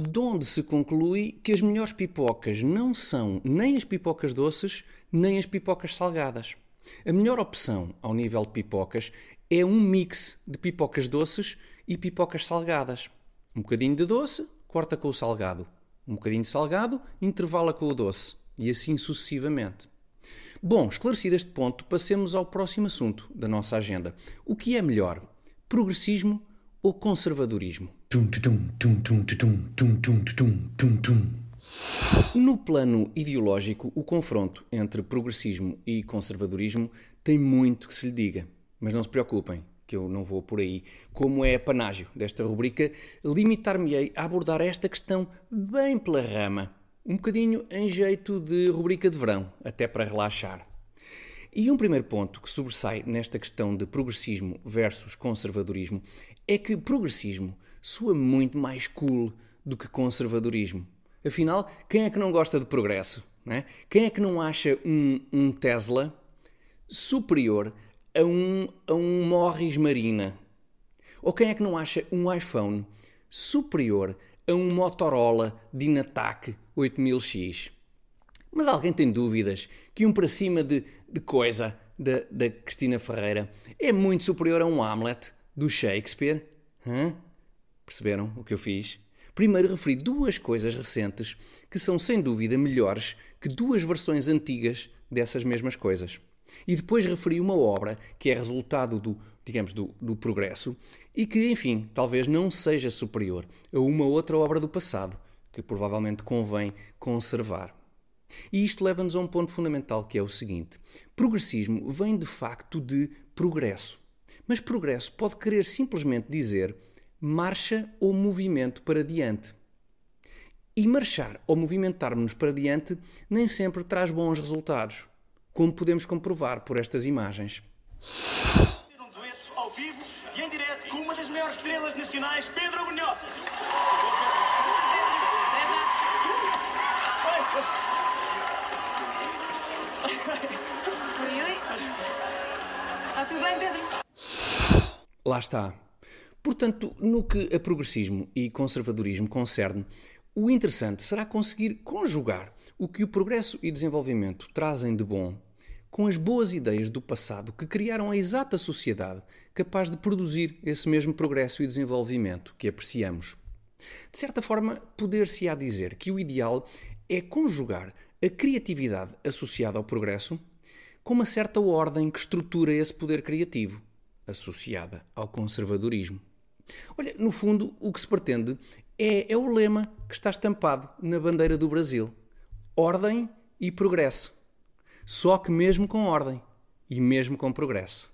[0.00, 5.38] de onde se conclui que as melhores pipocas não são nem as pipocas doces, nem
[5.38, 6.56] as pipocas salgadas.
[7.06, 9.12] A melhor opção ao nível de pipocas
[9.50, 13.10] é um mix de pipocas doces e pipocas salgadas.
[13.54, 15.66] Um bocadinho de doce, corta com o salgado.
[16.06, 18.36] Um bocadinho de salgado, intervala com o doce.
[18.58, 19.88] E assim sucessivamente.
[20.62, 24.14] Bom, esclarecido este ponto, passemos ao próximo assunto da nossa agenda.
[24.44, 25.22] O que é melhor?
[25.68, 26.42] Progressismo
[26.82, 27.90] ou conservadorismo?
[32.34, 36.90] No plano ideológico, o confronto entre progressismo e conservadorismo
[37.22, 38.48] tem muito que se lhe diga.
[38.80, 40.84] Mas não se preocupem, que eu não vou por aí.
[41.12, 42.90] Como é panágio desta rubrica,
[43.24, 46.74] limitar-me-ei a abordar esta questão bem pela rama.
[47.04, 50.69] Um bocadinho em jeito de rubrica de verão, até para relaxar.
[51.52, 56.00] E um primeiro ponto que sobressai nesta questão de progressismo versus conservadorismo
[56.46, 59.32] é que progressismo soa muito mais cool
[59.66, 60.86] do que conservadorismo.
[61.26, 63.24] Afinal, quem é que não gosta de progresso?
[63.44, 63.64] Não é?
[63.88, 66.14] Quem é que não acha um, um Tesla
[66.86, 67.74] superior
[68.14, 70.38] a um, a um Morris Marina?
[71.20, 72.86] Ou quem é que não acha um iPhone
[73.28, 77.72] superior a um Motorola Dynatac 8000X?
[78.52, 83.50] Mas alguém tem dúvidas que um para cima de, de coisa da, da Cristina Ferreira
[83.78, 86.46] é muito superior a um Hamlet do Shakespeare?
[86.86, 87.14] Hã?
[87.84, 88.98] Perceberam o que eu fiz?
[89.34, 91.36] Primeiro referi duas coisas recentes
[91.70, 96.20] que são sem dúvida melhores que duas versões antigas dessas mesmas coisas.
[96.66, 100.76] E depois referi uma obra que é resultado do, digamos, do, do progresso
[101.14, 105.16] e que, enfim, talvez não seja superior a uma outra obra do passado,
[105.52, 107.74] que provavelmente convém conservar.
[108.52, 110.78] E isto leva-nos a um ponto fundamental que é o seguinte:
[111.14, 114.00] progressismo vem de facto de progresso.
[114.46, 116.76] Mas progresso pode querer simplesmente dizer
[117.20, 119.54] marcha ou movimento para diante.
[120.74, 122.96] E marchar ou movimentar-nos para diante
[123.28, 125.06] nem sempre traz bons resultados,
[125.52, 127.62] como podemos comprovar por estas imagens.
[128.98, 130.02] Um dueto ao vivo
[130.36, 133.18] e em direto com uma das maiores estrelas nacionais, Pedro Munhoz.
[143.30, 143.80] Tudo bem, Pedro?
[145.24, 145.72] Lá está.
[146.42, 149.86] Portanto, no que a progressismo e conservadorismo concerne,
[150.34, 155.38] o interessante será conseguir conjugar o que o progresso e desenvolvimento trazem de bom
[155.90, 159.22] com as boas ideias do passado que criaram a exata sociedade
[159.54, 163.36] capaz de produzir esse mesmo progresso e desenvolvimento que apreciamos.
[164.10, 166.68] De certa forma, poder-se-á dizer que o ideal
[167.08, 167.92] é conjugar
[168.24, 170.38] a criatividade associada ao progresso
[171.02, 173.82] com uma certa ordem que estrutura esse poder criativo,
[174.26, 176.20] associada ao conservadorismo.
[176.96, 178.58] Olha, no fundo, o que se pretende
[178.98, 182.12] é, é o lema que está estampado na bandeira do Brasil:
[182.76, 183.28] ordem
[183.60, 184.38] e progresso.
[185.04, 186.40] Só que mesmo com ordem
[186.88, 188.12] e mesmo com progresso.